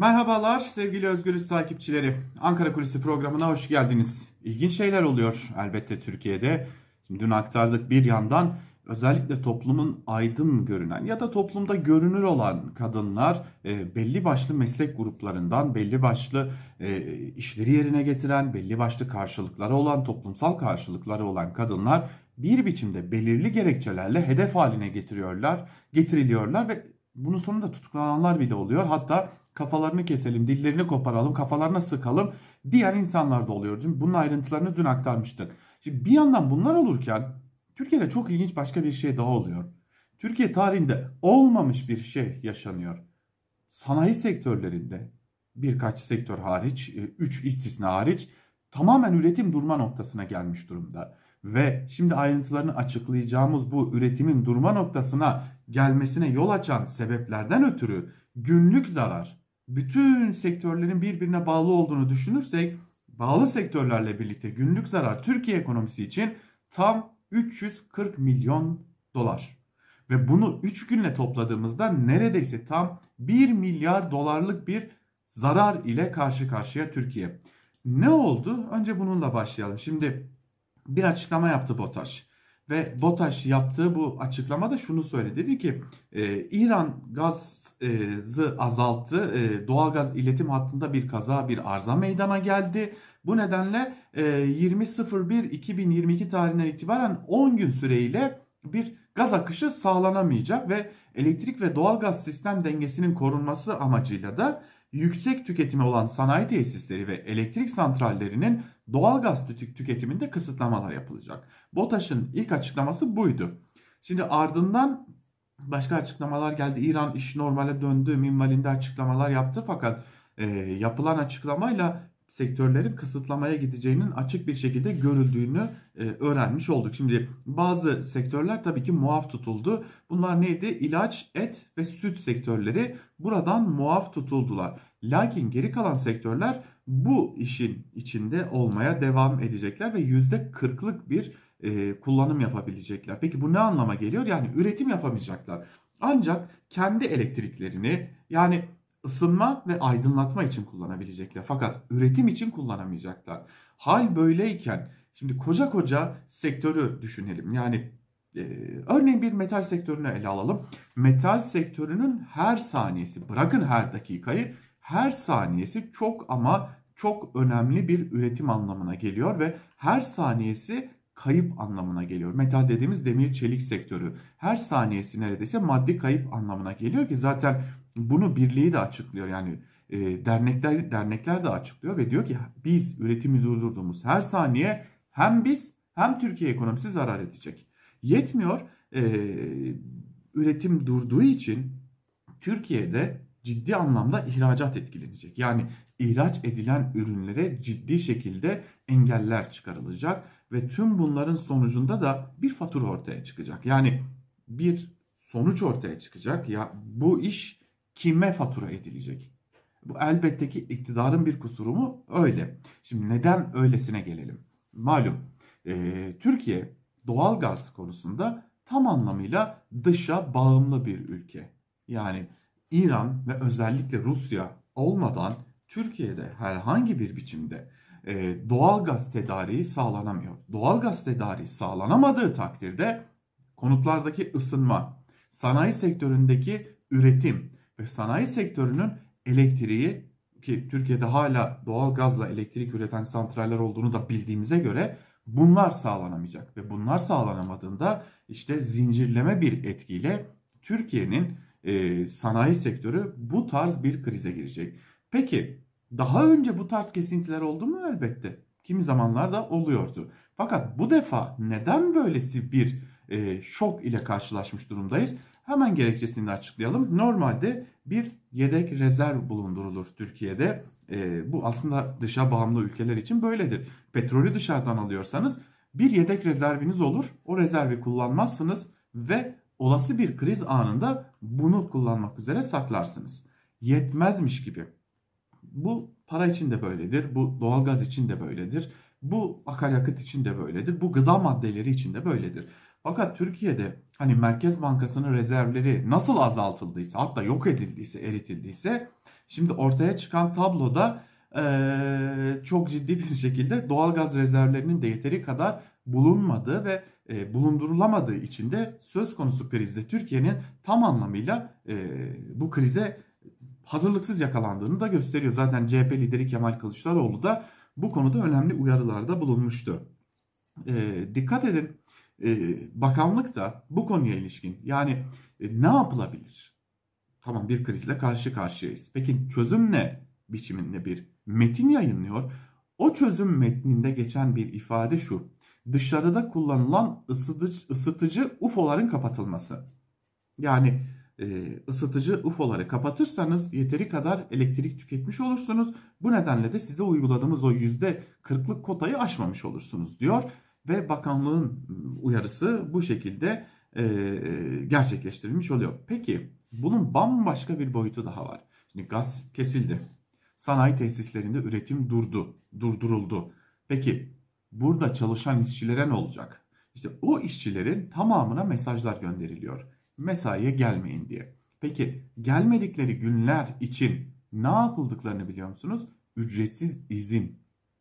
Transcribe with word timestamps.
Merhabalar 0.00 0.60
sevgili 0.60 1.06
Özgürüz 1.06 1.48
takipçileri. 1.48 2.16
Ankara 2.40 2.72
Kulisi 2.72 3.02
programına 3.02 3.48
hoş 3.48 3.68
geldiniz. 3.68 4.28
İlginç 4.44 4.72
şeyler 4.72 5.02
oluyor 5.02 5.48
elbette 5.58 6.00
Türkiye'de. 6.00 6.66
Şimdi 7.06 7.20
dün 7.20 7.30
aktardık 7.30 7.90
bir 7.90 8.04
yandan 8.04 8.54
özellikle 8.86 9.42
toplumun 9.42 10.02
aydın 10.06 10.64
görünen 10.64 11.04
ya 11.04 11.20
da 11.20 11.30
toplumda 11.30 11.74
görünür 11.74 12.22
olan 12.22 12.74
kadınlar 12.74 13.42
e, 13.64 13.94
belli 13.94 14.24
başlı 14.24 14.54
meslek 14.54 14.96
gruplarından 14.96 15.74
belli 15.74 16.02
başlı 16.02 16.50
e, 16.80 17.16
işleri 17.36 17.72
yerine 17.72 18.02
getiren 18.02 18.54
belli 18.54 18.78
başlı 18.78 19.08
karşılıkları 19.08 19.74
olan 19.74 20.04
toplumsal 20.04 20.52
karşılıkları 20.52 21.24
olan 21.24 21.52
kadınlar 21.52 22.10
bir 22.38 22.66
biçimde 22.66 23.12
belirli 23.12 23.52
gerekçelerle 23.52 24.26
hedef 24.26 24.54
haline 24.54 24.88
getiriyorlar, 24.88 25.68
getiriliyorlar 25.92 26.68
ve 26.68 26.86
bunun 27.14 27.38
sonunda 27.38 27.70
tutuklananlar 27.70 28.40
bile 28.40 28.54
oluyor. 28.54 28.84
Hatta 28.84 29.28
kafalarını 29.60 30.04
keselim, 30.04 30.46
dillerini 30.48 30.86
koparalım, 30.86 31.34
kafalarına 31.34 31.80
sıkalım 31.80 32.32
diyen 32.70 32.96
insanlar 32.96 33.48
da 33.48 33.52
oluyor. 33.52 33.82
Bunun 33.84 34.14
ayrıntılarını 34.14 34.76
dün 34.76 34.84
aktarmıştık. 34.84 35.52
Şimdi 35.80 36.04
bir 36.04 36.10
yandan 36.10 36.50
bunlar 36.50 36.74
olurken 36.74 37.28
Türkiye'de 37.76 38.10
çok 38.10 38.30
ilginç 38.30 38.56
başka 38.56 38.84
bir 38.84 38.92
şey 38.92 39.16
daha 39.16 39.26
oluyor. 39.26 39.64
Türkiye 40.18 40.52
tarihinde 40.52 41.08
olmamış 41.22 41.88
bir 41.88 41.96
şey 41.96 42.40
yaşanıyor. 42.42 42.98
Sanayi 43.70 44.14
sektörlerinde 44.14 45.12
birkaç 45.56 46.00
sektör 46.00 46.38
hariç, 46.38 46.88
3 47.18 47.44
e, 47.44 47.48
istisna 47.48 47.92
hariç 47.92 48.28
tamamen 48.70 49.12
üretim 49.12 49.52
durma 49.52 49.76
noktasına 49.76 50.24
gelmiş 50.24 50.68
durumda. 50.68 51.16
Ve 51.44 51.86
şimdi 51.90 52.14
ayrıntılarını 52.14 52.76
açıklayacağımız 52.76 53.72
bu 53.72 53.90
üretimin 53.94 54.44
durma 54.44 54.72
noktasına 54.72 55.44
gelmesine 55.70 56.28
yol 56.28 56.50
açan 56.50 56.84
sebeplerden 56.84 57.64
ötürü 57.64 58.12
günlük 58.36 58.86
zarar 58.86 59.39
bütün 59.76 60.32
sektörlerin 60.32 61.02
birbirine 61.02 61.46
bağlı 61.46 61.72
olduğunu 61.72 62.08
düşünürsek 62.08 62.76
bağlı 63.08 63.46
sektörlerle 63.46 64.18
birlikte 64.18 64.50
günlük 64.50 64.88
zarar 64.88 65.22
Türkiye 65.22 65.56
ekonomisi 65.56 66.04
için 66.04 66.34
tam 66.70 67.12
340 67.30 68.18
milyon 68.18 68.86
dolar. 69.14 69.58
Ve 70.10 70.28
bunu 70.28 70.60
3 70.62 70.86
günle 70.86 71.14
topladığımızda 71.14 71.92
neredeyse 71.92 72.64
tam 72.64 73.00
1 73.18 73.52
milyar 73.52 74.10
dolarlık 74.10 74.68
bir 74.68 74.90
zarar 75.30 75.84
ile 75.84 76.12
karşı 76.12 76.48
karşıya 76.48 76.90
Türkiye. 76.90 77.40
Ne 77.84 78.10
oldu? 78.10 78.66
Önce 78.70 78.98
bununla 78.98 79.34
başlayalım. 79.34 79.78
Şimdi 79.78 80.30
bir 80.88 81.04
açıklama 81.04 81.48
yaptı 81.48 81.78
BOTAŞ. 81.78 82.29
Ve 82.70 82.94
BOTAŞ 83.02 83.46
yaptığı 83.46 83.94
bu 83.94 84.16
açıklamada 84.20 84.78
şunu 84.78 85.02
söyledi. 85.02 85.36
Dedi 85.36 85.58
ki 85.58 85.82
e, 86.12 86.40
İran 86.40 86.94
gazı 87.12 88.56
azalttı. 88.58 89.34
E, 89.34 89.68
doğalgaz 89.68 90.16
iletim 90.16 90.48
hattında 90.48 90.92
bir 90.92 91.08
kaza 91.08 91.48
bir 91.48 91.74
arıza 91.74 91.96
meydana 91.96 92.38
geldi. 92.38 92.94
Bu 93.24 93.36
nedenle 93.36 93.94
e, 94.14 94.22
20.01.2022 94.22 96.28
tarihinden 96.28 96.66
itibaren 96.66 97.18
10 97.28 97.56
gün 97.56 97.70
süreyle 97.70 98.38
bir 98.64 98.94
gaz 99.14 99.34
akışı 99.34 99.70
sağlanamayacak 99.70 100.70
ve 100.70 100.90
elektrik 101.14 101.60
ve 101.60 101.74
doğalgaz 101.74 102.24
sistem 102.24 102.64
dengesinin 102.64 103.14
korunması 103.14 103.78
amacıyla 103.78 104.36
da 104.36 104.62
yüksek 104.92 105.46
tüketimi 105.46 105.82
olan 105.82 106.06
sanayi 106.06 106.48
tesisleri 106.48 107.08
ve 107.08 107.14
elektrik 107.14 107.70
santrallerinin 107.70 108.62
doğalgaz 108.92 109.46
tüketiminde 109.46 110.30
kısıtlamalar 110.30 110.92
yapılacak. 110.92 111.48
BOTAŞ'ın 111.72 112.30
ilk 112.34 112.52
açıklaması 112.52 113.16
buydu. 113.16 113.60
Şimdi 114.02 114.24
ardından 114.24 115.08
başka 115.58 115.96
açıklamalar 115.96 116.52
geldi. 116.52 116.80
İran 116.80 117.14
iş 117.14 117.36
normale 117.36 117.80
döndü 117.80 118.16
minvalinde 118.16 118.68
açıklamalar 118.68 119.30
yaptı 119.30 119.64
fakat 119.66 120.04
e, 120.38 120.46
yapılan 120.56 121.18
açıklamayla 121.18 122.09
sektörlerin 122.30 122.96
kısıtlamaya 122.96 123.56
gideceğinin 123.56 124.10
açık 124.10 124.46
bir 124.46 124.54
şekilde 124.54 124.92
görüldüğünü 124.92 125.68
e, 125.98 126.04
öğrenmiş 126.04 126.70
olduk. 126.70 126.94
Şimdi 126.94 127.28
bazı 127.46 128.04
sektörler 128.04 128.64
tabii 128.64 128.82
ki 128.82 128.92
muaf 128.92 129.30
tutuldu. 129.30 129.84
Bunlar 130.10 130.40
neydi? 130.40 130.66
İlaç, 130.66 131.30
et 131.34 131.66
ve 131.78 131.84
süt 131.84 132.18
sektörleri 132.18 132.96
buradan 133.18 133.70
muaf 133.70 134.14
tutuldular. 134.14 134.80
Lakin 135.02 135.50
geri 135.50 135.72
kalan 135.72 135.94
sektörler 135.94 136.62
bu 136.86 137.34
işin 137.38 137.86
içinde 137.94 138.48
olmaya 138.50 139.00
devam 139.00 139.40
edecekler 139.40 139.94
ve 139.94 140.00
%40'lık 140.00 141.10
bir 141.10 141.32
e, 141.62 142.00
kullanım 142.00 142.40
yapabilecekler. 142.40 143.20
Peki 143.20 143.40
bu 143.40 143.52
ne 143.52 143.58
anlama 143.58 143.94
geliyor? 143.94 144.26
Yani 144.26 144.50
üretim 144.56 144.88
yapamayacaklar. 144.88 145.66
Ancak 146.00 146.50
kendi 146.68 147.04
elektriklerini 147.04 148.10
yani 148.30 148.64
ısınma 149.04 149.62
ve 149.66 149.80
aydınlatma 149.80 150.42
için 150.42 150.64
kullanabilecekler. 150.64 151.44
Fakat 151.46 151.82
üretim 151.90 152.28
için 152.28 152.50
kullanamayacaklar. 152.50 153.42
Hal 153.76 154.16
böyleyken 154.16 154.90
şimdi 155.14 155.36
koca 155.36 155.70
koca 155.70 156.14
sektörü 156.28 157.02
düşünelim. 157.02 157.52
Yani 157.52 157.92
e, 158.36 158.40
örneğin 158.86 159.22
bir 159.22 159.32
metal 159.32 159.62
sektörünü 159.62 160.08
ele 160.08 160.28
alalım. 160.28 160.66
Metal 160.96 161.40
sektörünün 161.40 162.18
her 162.18 162.56
saniyesi 162.56 163.28
bırakın 163.28 163.64
her 163.64 163.92
dakikayı 163.92 164.54
her 164.80 165.10
saniyesi 165.10 165.90
çok 165.92 166.24
ama 166.28 166.70
çok 166.94 167.36
önemli 167.36 167.88
bir 167.88 168.12
üretim 168.12 168.50
anlamına 168.50 168.94
geliyor 168.94 169.38
ve 169.38 169.56
her 169.76 170.00
saniyesi 170.00 170.90
kayıp 171.14 171.60
anlamına 171.60 172.04
geliyor. 172.04 172.34
Metal 172.34 172.68
dediğimiz 172.68 173.04
demir 173.04 173.32
çelik 173.32 173.62
sektörü 173.62 174.14
her 174.36 174.56
saniyesi 174.56 175.20
neredeyse 175.20 175.58
maddi 175.58 175.98
kayıp 175.98 176.32
anlamına 176.32 176.72
geliyor 176.72 177.08
ki 177.08 177.16
zaten 177.16 177.62
bunu 177.96 178.36
birliği 178.36 178.72
de 178.72 178.78
açıklıyor. 178.78 179.28
Yani 179.28 179.58
e, 179.90 180.24
dernekler 180.24 180.90
dernekler 180.90 181.44
de 181.44 181.48
açıklıyor 181.48 181.96
ve 181.96 182.10
diyor 182.10 182.26
ki 182.26 182.38
biz 182.64 183.00
üretimi 183.00 183.42
durdurduğumuz 183.42 184.04
her 184.04 184.20
saniye 184.20 184.84
hem 185.10 185.44
biz 185.44 185.74
hem 185.94 186.18
Türkiye 186.18 186.50
ekonomisi 186.50 186.90
zarar 186.90 187.20
edecek. 187.20 187.66
Yetmiyor. 188.02 188.60
E, 188.94 189.02
üretim 190.34 190.86
durduğu 190.86 191.22
için 191.22 191.72
Türkiye'de 192.40 193.20
ciddi 193.42 193.76
anlamda 193.76 194.20
ihracat 194.20 194.76
etkilenecek. 194.76 195.38
Yani 195.38 195.66
ihraç 195.98 196.44
edilen 196.44 196.92
ürünlere 196.94 197.62
ciddi 197.62 197.98
şekilde 197.98 198.64
engeller 198.88 199.52
çıkarılacak 199.52 200.24
ve 200.52 200.68
tüm 200.68 200.98
bunların 200.98 201.36
sonucunda 201.36 202.00
da 202.00 202.34
bir 202.38 202.54
fatura 202.54 202.84
ortaya 202.84 203.24
çıkacak. 203.24 203.66
Yani 203.66 204.02
bir 204.48 204.92
sonuç 205.18 205.62
ortaya 205.62 205.98
çıkacak. 205.98 206.48
Ya 206.48 206.72
bu 206.84 207.20
iş 207.20 207.59
kime 208.00 208.32
fatura 208.32 208.70
edilecek? 208.70 209.30
Bu 209.82 209.98
elbette 210.00 210.48
ki 210.48 210.58
iktidarın 210.60 211.26
bir 211.26 211.40
kusuru 211.40 211.74
mu? 211.74 212.04
Öyle. 212.08 212.58
Şimdi 212.82 213.08
neden 213.08 213.56
öylesine 213.56 214.00
gelelim? 214.00 214.40
Malum 214.72 215.16
e, 215.66 215.72
Türkiye 216.20 216.76
doğal 217.06 217.40
gaz 217.40 217.72
konusunda 217.72 218.46
tam 218.64 218.86
anlamıyla 218.86 219.62
dışa 219.84 220.34
bağımlı 220.34 220.86
bir 220.86 220.98
ülke. 220.98 221.50
Yani 221.88 222.26
İran 222.70 223.26
ve 223.28 223.34
özellikle 223.34 223.98
Rusya 223.98 224.50
olmadan 224.74 225.32
Türkiye'de 225.68 226.32
herhangi 226.38 226.98
bir 226.98 227.16
biçimde 227.16 227.70
e, 228.06 228.36
doğal 228.48 228.84
gaz 228.84 229.12
tedariği 229.12 229.64
sağlanamıyor. 229.64 230.34
Doğal 230.52 230.80
gaz 230.80 231.04
tedariği 231.04 231.48
sağlanamadığı 231.48 232.34
takdirde 232.34 233.04
konutlardaki 233.56 234.32
ısınma, 234.34 235.02
sanayi 235.30 235.72
sektöründeki 235.72 236.76
üretim 236.90 237.59
ve 237.80 237.86
sanayi 237.86 238.26
sektörünün 238.26 238.92
elektriği 239.26 240.10
ki 240.42 240.68
Türkiye'de 240.70 241.04
hala 241.04 241.62
doğal 241.66 241.94
gazla 241.94 242.28
elektrik 242.28 242.74
üreten 242.74 243.02
santraller 243.02 243.58
olduğunu 243.58 243.92
da 243.92 244.08
bildiğimize 244.08 244.58
göre 244.58 244.96
bunlar 245.26 245.70
sağlanamayacak 245.70 246.56
ve 246.56 246.70
bunlar 246.70 246.98
sağlanamadığında 246.98 248.04
işte 248.28 248.60
zincirleme 248.60 249.40
bir 249.40 249.64
etkiyle 249.64 250.26
Türkiye'nin 250.62 251.36
e, 251.64 252.06
sanayi 252.06 252.54
sektörü 252.54 253.14
bu 253.16 253.46
tarz 253.46 253.82
bir 253.82 254.02
krize 254.02 254.30
girecek. 254.30 254.78
Peki 255.10 255.60
daha 255.98 256.26
önce 256.26 256.58
bu 256.58 256.68
tarz 256.68 256.92
kesintiler 256.92 257.40
oldu 257.40 257.66
mu? 257.66 257.80
Elbette. 257.88 258.38
Kimi 258.64 258.82
zamanlarda 258.82 259.48
oluyordu. 259.48 260.10
Fakat 260.36 260.78
bu 260.78 260.90
defa 260.90 261.36
neden 261.38 261.94
böylesi 261.94 262.52
bir 262.52 262.82
e, 263.08 263.42
şok 263.42 263.84
ile 263.84 264.04
karşılaşmış 264.04 264.70
durumdayız? 264.70 265.16
Hemen 265.50 265.74
gerekçesini 265.74 266.26
de 266.26 266.30
açıklayalım. 266.30 266.98
Normalde 266.98 267.66
bir 267.86 268.12
yedek 268.32 268.72
rezerv 268.72 269.28
bulundurulur 269.28 269.86
Türkiye'de. 269.96 270.64
E, 270.90 271.32
bu 271.32 271.46
aslında 271.46 271.96
dışa 272.00 272.30
bağımlı 272.30 272.62
ülkeler 272.62 272.96
için 272.96 273.22
böyledir. 273.22 273.68
Petrolü 273.92 274.34
dışarıdan 274.34 274.76
alıyorsanız 274.76 275.40
bir 275.74 275.90
yedek 275.90 276.26
rezerviniz 276.26 276.80
olur. 276.80 277.04
O 277.24 277.38
rezervi 277.38 277.80
kullanmazsınız 277.80 278.66
ve 278.94 279.34
olası 279.58 279.98
bir 279.98 280.16
kriz 280.16 280.42
anında 280.42 281.10
bunu 281.22 281.70
kullanmak 281.70 282.18
üzere 282.18 282.42
saklarsınız. 282.42 283.26
Yetmezmiş 283.60 284.44
gibi. 284.44 284.64
Bu 285.42 285.94
para 286.06 286.26
için 286.26 286.50
de 286.50 286.62
böyledir. 286.62 287.14
Bu 287.14 287.40
doğalgaz 287.40 287.82
için 287.82 288.08
de 288.08 288.20
böyledir. 288.20 288.72
Bu 289.02 289.42
akaryakıt 289.46 290.00
için 290.00 290.24
de 290.24 290.38
böyledir. 290.38 290.80
Bu 290.80 290.92
gıda 290.92 291.18
maddeleri 291.18 291.70
için 291.70 291.94
de 291.94 292.04
böyledir. 292.04 292.48
Fakat 292.82 293.16
Türkiye'de 293.16 293.82
hani 293.98 294.14
Merkez 294.14 294.62
Bankası'nın 294.62 295.14
rezervleri 295.14 295.90
nasıl 295.90 296.16
azaltıldıysa 296.16 297.00
hatta 297.00 297.22
yok 297.22 297.46
edildiyse, 297.46 298.00
eritildiyse 298.00 298.88
şimdi 299.28 299.52
ortaya 299.52 299.96
çıkan 299.96 300.32
tabloda 300.34 301.04
e, 301.36 302.44
çok 302.44 302.70
ciddi 302.70 302.98
bir 302.98 303.14
şekilde 303.14 303.68
doğalgaz 303.68 304.14
rezervlerinin 304.14 304.82
de 304.82 304.86
yeteri 304.86 305.22
kadar 305.22 305.60
bulunmadığı 305.86 306.64
ve 306.64 306.82
e, 307.10 307.34
bulundurulamadığı 307.34 308.14
için 308.14 308.52
de 308.52 308.78
söz 308.80 309.16
konusu 309.16 309.48
krizde 309.48 309.88
Türkiye'nin 309.88 310.34
tam 310.62 310.84
anlamıyla 310.84 311.54
e, 311.68 311.76
bu 312.34 312.50
krize 312.50 313.00
hazırlıksız 313.64 314.20
yakalandığını 314.20 314.80
da 314.80 314.86
gösteriyor. 314.86 315.32
Zaten 315.32 315.66
CHP 315.66 315.92
lideri 315.92 316.26
Kemal 316.26 316.58
Kılıçdaroğlu 316.58 317.22
da 317.22 317.44
bu 317.76 317.92
konuda 317.92 318.18
önemli 318.18 318.54
uyarılarda 318.54 319.20
bulunmuştu. 319.20 319.88
E, 320.66 321.04
dikkat 321.14 321.44
edin 321.44 321.79
bakanlık 322.74 323.34
da 323.34 323.64
bu 323.70 323.86
konuya 323.86 324.14
ilişkin 324.14 324.58
yani 324.64 325.04
e, 325.40 325.62
ne 325.62 325.66
yapılabilir? 325.66 326.54
Tamam 327.22 327.48
bir 327.48 327.64
krizle 327.64 327.98
karşı 327.98 328.32
karşıyayız. 328.32 328.90
Peki 328.94 329.28
çözüm 329.34 329.72
ne 329.72 330.06
biçiminde 330.28 330.84
bir 330.84 331.06
metin 331.26 331.68
yayınlıyor. 331.68 332.32
O 332.78 332.94
çözüm 332.94 333.38
metninde 333.38 333.90
geçen 333.90 334.36
bir 334.36 334.52
ifade 334.52 334.98
şu. 334.98 335.28
Dışarıda 335.72 336.28
kullanılan 336.28 337.04
ısıtıcı, 337.10 337.58
ısıtıcı 337.70 338.36
UFO'ların 338.40 338.88
kapatılması. 338.88 339.64
Yani 340.38 340.86
e, 341.18 341.58
ısıtıcı 341.68 342.20
UFO'ları 342.24 342.68
kapatırsanız 342.68 343.54
yeteri 343.54 343.88
kadar 343.88 344.26
elektrik 344.30 344.80
tüketmiş 344.80 345.20
olursunuz. 345.20 345.74
Bu 346.00 346.12
nedenle 346.12 346.52
de 346.52 346.60
size 346.60 346.82
uyguladığımız 346.82 347.44
o 347.44 347.52
%40'lık 347.52 348.64
kotayı 348.64 348.98
aşmamış 348.98 349.44
olursunuz 349.44 350.00
diyor. 350.00 350.22
Ve 350.70 350.88
bakanlığın 350.88 351.66
uyarısı 352.02 352.72
bu 352.72 352.82
şekilde 352.82 353.46
e, 353.76 353.82
gerçekleştirilmiş 354.66 355.50
oluyor. 355.50 355.72
Peki 355.86 356.30
bunun 356.52 356.94
bambaşka 356.94 357.58
bir 357.58 357.74
boyutu 357.74 358.06
daha 358.06 358.24
var. 358.24 358.40
Şimdi 358.72 358.88
gaz 358.88 359.32
kesildi. 359.34 359.88
Sanayi 360.36 360.76
tesislerinde 360.76 361.38
üretim 361.38 361.90
durdu, 361.90 362.36
durduruldu. 362.60 363.32
Peki 363.68 364.14
burada 364.52 364.94
çalışan 364.94 365.42
işçilere 365.42 365.88
ne 365.88 365.92
olacak? 365.92 366.44
İşte 366.74 366.88
o 367.02 367.20
işçilerin 367.20 367.90
tamamına 367.90 368.44
mesajlar 368.44 369.00
gönderiliyor. 369.00 369.66
Mesaiye 369.98 370.50
gelmeyin 370.50 371.08
diye. 371.08 371.34
Peki 371.60 372.04
gelmedikleri 372.20 372.98
günler 372.98 373.54
için 373.60 374.06
ne 374.32 374.48
yapıldıklarını 374.48 375.28
biliyor 375.28 375.48
musunuz? 375.48 375.88
Ücretsiz 376.16 376.90
izin. 376.90 377.38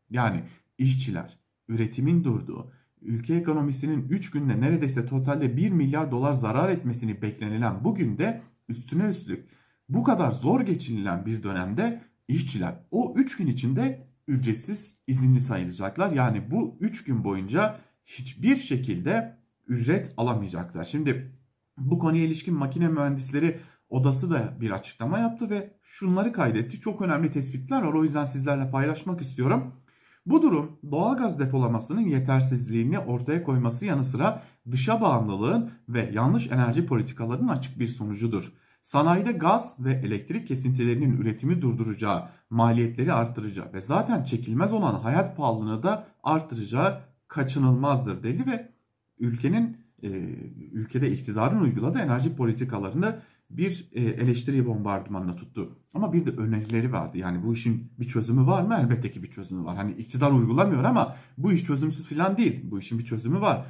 Yani 0.10 0.44
işçiler 0.78 1.40
üretimin 1.68 2.24
durduğu, 2.24 2.72
ülke 3.02 3.36
ekonomisinin 3.36 4.10
3 4.10 4.32
günde 4.32 4.62
neredeyse 4.62 5.06
totalde 5.06 5.58
1 5.58 5.72
milyar 5.72 6.12
dolar 6.12 6.34
zarar 6.34 6.70
etmesini 6.70 7.22
beklenilen 7.22 7.84
bugün 7.84 8.18
de 8.18 8.42
üstüne 8.70 9.04
üstlük 9.04 9.50
bu 9.90 10.04
kadar 10.04 10.32
zor 10.32 10.62
geçinilen 10.62 11.26
bir 11.26 11.44
dönemde 11.44 12.02
işçiler 12.28 12.76
o 12.92 13.14
3 13.18 13.38
gün 13.38 13.48
içinde 13.48 14.08
ücretsiz 14.28 14.98
izinli 15.08 15.42
sayılacaklar. 15.42 16.12
Yani 16.12 16.52
bu 16.52 16.78
3 16.80 17.04
gün 17.04 17.24
boyunca 17.24 17.80
hiçbir 18.06 18.56
şekilde 18.56 19.38
ücret 19.68 20.14
alamayacaklar. 20.18 20.84
Şimdi 20.84 21.32
bu 21.78 22.00
konuya 22.00 22.24
ilişkin 22.24 22.54
makine 22.54 22.88
mühendisleri 22.88 23.60
odası 23.90 24.32
da 24.32 24.58
bir 24.62 24.72
açıklama 24.72 25.20
yaptı 25.20 25.50
ve 25.50 25.74
şunları 25.82 26.34
kaydetti. 26.34 26.80
Çok 26.80 27.02
önemli 27.02 27.32
tespitler 27.32 27.82
var 27.82 27.94
o 27.94 28.04
yüzden 28.04 28.26
sizlerle 28.26 28.72
paylaşmak 28.72 29.22
istiyorum. 29.22 29.74
Bu 30.30 30.42
durum 30.42 30.72
doğalgaz 30.92 31.40
depolamasının 31.40 32.02
yetersizliğini 32.02 33.00
ortaya 33.00 33.44
koyması 33.44 33.86
yanı 33.86 34.04
sıra 34.04 34.44
dışa 34.72 35.02
bağımlılığın 35.02 35.72
ve 35.90 36.12
yanlış 36.14 36.48
enerji 36.48 36.86
politikalarının 36.86 37.48
açık 37.48 37.80
bir 37.80 37.88
sonucudur. 37.88 38.54
Sanayide 38.84 39.32
gaz 39.32 39.76
ve 39.80 39.92
elektrik 39.92 40.48
kesintilerinin 40.48 41.18
üretimi 41.18 41.62
durduracağı, 41.62 42.30
maliyetleri 42.50 43.14
artıracağı 43.14 43.74
ve 43.74 43.82
zaten 43.82 44.24
çekilmez 44.24 44.74
olan 44.74 45.00
hayat 45.00 45.38
pahalılığını 45.38 45.84
da 45.84 46.08
artıracağı 46.24 47.02
kaçınılmazdır 47.28 48.24
dedi 48.24 48.46
ve 48.48 48.70
ülkenin 49.20 49.78
e, 50.04 50.08
ülkede 50.72 51.12
iktidarın 51.12 51.62
uyguladığı 51.62 52.00
enerji 52.00 52.36
politikalarını 52.36 53.20
bir 53.50 53.90
e, 53.94 54.02
eleştiri 54.04 54.66
bombardımanına 54.66 55.36
tuttu. 55.36 55.80
Ama 55.94 56.14
bir 56.14 56.26
de 56.26 56.30
önerileri 56.30 56.92
vardı. 56.92 57.18
Yani 57.18 57.44
bu 57.44 57.54
işin 57.54 57.92
bir 58.00 58.08
çözümü 58.08 58.48
var 58.48 58.64
mı? 58.64 58.78
Elbette 58.82 59.12
ki 59.12 59.24
bir 59.24 59.32
çözümü 59.32 59.66
var. 59.66 59.76
Hani 59.76 59.92
iktidar 59.92 60.32
uygulamıyor 60.32 60.84
ama 60.84 61.16
bu 61.38 61.52
iş 61.52 61.66
çözümsüz 61.66 62.06
falan 62.06 62.38
değil. 62.38 62.62
Bu 62.64 62.80
işin 62.80 63.00
bir 63.00 63.06
çözümü 63.06 63.42
var. 63.42 63.66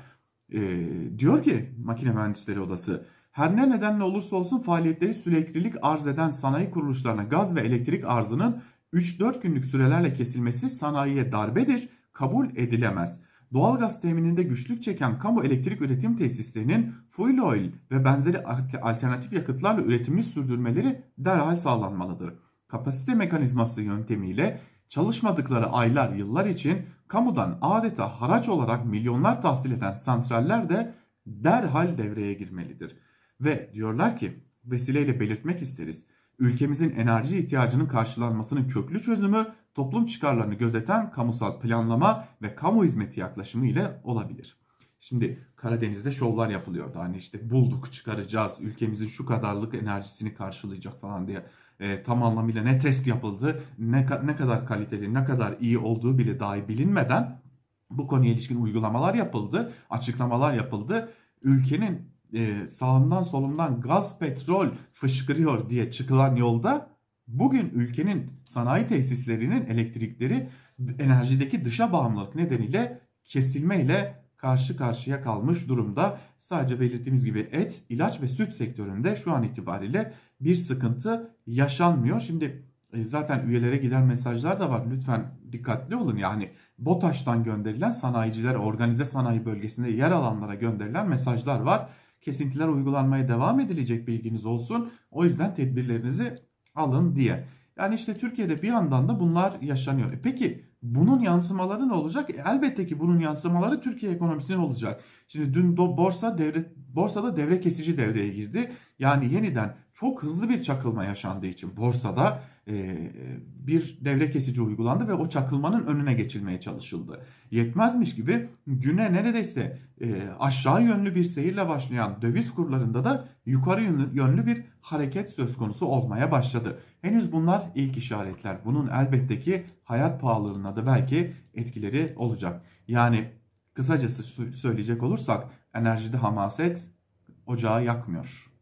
E, 0.54 0.90
diyor 1.20 1.44
ki 1.44 1.70
makine 1.86 2.12
mühendisleri 2.12 2.60
odası 2.60 3.06
her 3.32 3.56
ne 3.56 3.70
nedenle 3.70 4.04
olursa 4.04 4.36
olsun 4.36 4.60
faaliyetleri 4.60 5.14
süreklilik 5.14 5.76
arz 5.82 6.08
eden 6.08 6.30
sanayi 6.30 6.72
kuruluşlarına 6.72 7.24
gaz 7.24 7.56
ve 7.56 7.60
elektrik 7.62 8.06
arzının 8.06 8.62
3-4 8.94 9.42
günlük 9.42 9.66
sürelerle 9.66 10.14
kesilmesi 10.14 10.70
sanayiye 10.70 11.32
darbedir, 11.32 11.90
kabul 12.14 12.48
edilemez. 12.56 13.20
Doğalgaz 13.54 14.02
temininde 14.02 14.44
güçlük 14.44 14.84
çeken 14.84 15.20
kamu 15.20 15.44
elektrik 15.44 15.82
üretim 15.82 16.18
tesislerinin 16.18 16.94
fuel 17.12 17.42
oil 17.42 17.72
ve 17.92 18.06
benzeri 18.06 18.44
alternatif 18.82 19.34
yakıtlarla 19.34 19.82
üretimini 19.82 20.24
sürdürmeleri 20.24 21.04
derhal 21.18 21.56
sağlanmalıdır. 21.56 22.34
Kapasite 22.68 23.16
mekanizması 23.16 23.82
yöntemiyle 23.82 24.62
çalışmadıkları 24.90 25.66
aylar, 25.66 26.14
yıllar 26.14 26.46
için 26.46 26.82
kamudan 27.08 27.58
adeta 27.62 28.22
haraç 28.22 28.50
olarak 28.50 28.86
milyonlar 28.86 29.42
tahsil 29.42 29.72
eden 29.72 29.94
santraller 29.94 30.70
de 30.70 30.94
derhal 31.26 31.98
devreye 31.98 32.34
girmelidir. 32.34 32.98
Ve 33.42 33.70
diyorlar 33.74 34.18
ki 34.18 34.44
vesileyle 34.66 35.20
belirtmek 35.20 35.62
isteriz. 35.62 36.06
Ülkemizin 36.40 36.96
enerji 36.96 37.38
ihtiyacının 37.38 37.86
karşılanmasının 37.86 38.68
köklü 38.68 39.02
çözümü 39.02 39.48
toplum 39.76 40.06
çıkarlarını 40.06 40.54
gözeten 40.54 41.12
kamusal 41.12 41.60
planlama 41.60 42.28
ve 42.42 42.56
kamu 42.56 42.86
hizmeti 42.86 43.20
yaklaşımı 43.20 43.68
ile 43.68 44.02
olabilir. 44.04 44.58
Şimdi 45.00 45.40
Karadeniz'de 45.56 46.12
şovlar 46.12 46.50
yapılıyordu. 46.50 47.00
Hani 47.00 47.18
işte 47.18 47.50
bulduk 47.50 47.94
çıkaracağız 47.94 48.58
ülkemizin 48.62 49.08
şu 49.08 49.26
kadarlık 49.26 49.76
enerjisini 49.76 50.34
karşılayacak 50.34 51.02
falan 51.02 51.28
diye. 51.28 51.46
E, 51.80 52.04
tam 52.04 52.24
anlamıyla 52.24 52.64
ne 52.64 52.80
test 52.80 53.08
yapıldı, 53.08 53.64
ne, 53.80 54.08
ne 54.26 54.36
kadar 54.36 54.68
kaliteli, 54.68 55.14
ne 55.14 55.26
kadar 55.26 55.56
iyi 55.60 55.78
olduğu 55.78 56.18
bile 56.18 56.40
dahi 56.40 56.68
bilinmeden 56.68 57.42
bu 57.90 58.08
konuya 58.08 58.32
ilişkin 58.32 58.62
uygulamalar 58.62 59.14
yapıldı, 59.14 59.74
açıklamalar 59.90 60.54
yapıldı. 60.54 61.14
Ülkenin 61.42 62.12
e, 62.34 62.68
sağından 62.68 63.24
solundan 63.24 63.82
gaz 63.82 64.20
petrol 64.20 64.68
fışkırıyor 64.94 65.70
diye 65.70 65.92
çıkılan 65.92 66.36
yolda 66.36 66.90
bugün 67.28 67.70
ülkenin 67.70 68.32
sanayi 68.46 68.88
tesislerinin 68.88 69.66
elektrikleri 69.66 70.50
enerjideki 71.00 71.66
dışa 71.66 71.92
bağımlılık 71.92 72.36
nedeniyle 72.36 73.02
kesilmeyle 73.24 74.24
karşı 74.38 74.78
karşıya 74.78 75.22
kalmış 75.22 75.68
durumda. 75.68 76.20
Sadece 76.40 76.80
belirttiğimiz 76.80 77.26
gibi 77.26 77.40
et, 77.52 77.84
ilaç 77.90 78.22
ve 78.22 78.28
süt 78.28 78.54
sektöründe 78.54 79.16
şu 79.16 79.34
an 79.34 79.44
itibariyle 79.44 80.14
bir 80.42 80.56
sıkıntı 80.56 81.30
yaşanmıyor. 81.48 82.20
Şimdi 82.20 82.64
e, 82.94 83.04
zaten 83.04 83.48
üyelere 83.48 83.78
giden 83.78 84.06
mesajlar 84.06 84.60
da 84.60 84.70
var. 84.70 84.86
Lütfen 84.92 85.32
dikkatli 85.52 85.96
olun. 85.96 86.18
Yani 86.18 86.50
BOTAŞ'tan 86.78 87.44
gönderilen 87.44 87.92
sanayiciler, 87.92 88.56
organize 88.56 89.06
sanayi 89.06 89.46
bölgesinde 89.46 89.92
yer 89.92 90.12
alanlara 90.12 90.56
gönderilen 90.56 91.10
mesajlar 91.10 91.60
var 91.60 91.90
kesintiler 92.22 92.68
uygulanmaya 92.68 93.28
devam 93.28 93.60
edilecek 93.60 94.08
bilginiz 94.08 94.46
olsun. 94.46 94.92
O 95.12 95.24
yüzden 95.24 95.56
tedbirlerinizi 95.56 96.36
alın 96.76 97.16
diye. 97.16 97.46
Yani 97.78 97.96
işte 97.96 98.18
Türkiye'de 98.18 98.62
bir 98.62 98.68
yandan 98.68 99.10
da 99.10 99.20
bunlar 99.20 99.62
yaşanıyor. 99.62 100.14
E 100.14 100.22
peki 100.22 100.66
bunun 100.82 101.20
yansımaları 101.20 101.88
ne 101.88 101.94
olacak? 101.94 102.30
E 102.30 102.44
elbette 102.46 102.88
ki 102.88 103.00
bunun 103.00 103.20
yansımaları 103.20 103.82
Türkiye 103.82 104.12
ekonomisine 104.12 104.58
olacak. 104.58 105.02
Şimdi 105.28 105.54
dün 105.54 105.78
borsa 105.78 106.38
devre, 106.38 106.74
borsada 106.76 107.38
devre 107.38 107.60
kesici 107.60 107.98
devreye 107.98 108.30
girdi. 108.30 108.72
Yani 109.00 109.34
yeniden 109.34 109.76
çok 109.94 110.24
hızlı 110.24 110.50
bir 110.50 110.64
çakılma 110.64 111.06
yaşandığı 111.06 111.48
için 111.48 111.78
borsada 111.78 112.44
bir 113.68 113.98
devre 114.02 114.32
kesici 114.32 114.62
uygulandı 114.62 115.08
ve 115.08 115.14
o 115.14 115.30
çakılmanın 115.30 115.88
önüne 115.88 116.14
geçilmeye 116.14 116.60
çalışıldı. 116.60 117.26
Yetmezmiş 117.52 118.16
gibi 118.16 118.50
güne 118.68 119.14
neredeyse 119.14 119.80
e, 120.02 120.22
aşağı 120.40 120.84
yönlü 120.84 121.16
bir 121.16 121.24
seyirle 121.24 121.68
başlayan 121.68 122.22
döviz 122.22 122.54
kurlarında 122.54 123.04
da 123.04 123.28
yukarı 123.46 123.84
yönlü 124.14 124.46
bir 124.46 124.64
hareket 124.82 125.30
söz 125.30 125.58
konusu 125.58 125.86
olmaya 125.86 126.32
başladı. 126.32 126.80
Henüz 127.02 127.32
bunlar 127.32 127.64
ilk 127.76 127.98
işaretler. 127.98 128.58
Bunun 128.66 128.88
elbette 128.88 129.40
ki 129.40 129.66
hayat 129.84 130.22
pahalılığına 130.22 130.76
da 130.76 130.86
belki 130.86 131.34
etkileri 131.54 132.14
olacak. 132.16 132.66
Yani 132.88 133.30
kısacası 133.74 134.24
söyleyecek 134.54 135.04
olursak 135.04 135.48
enerjide 135.74 136.18
hamaset 136.18 136.86
ocağı 137.46 137.86
yakmıyor. 137.86 138.50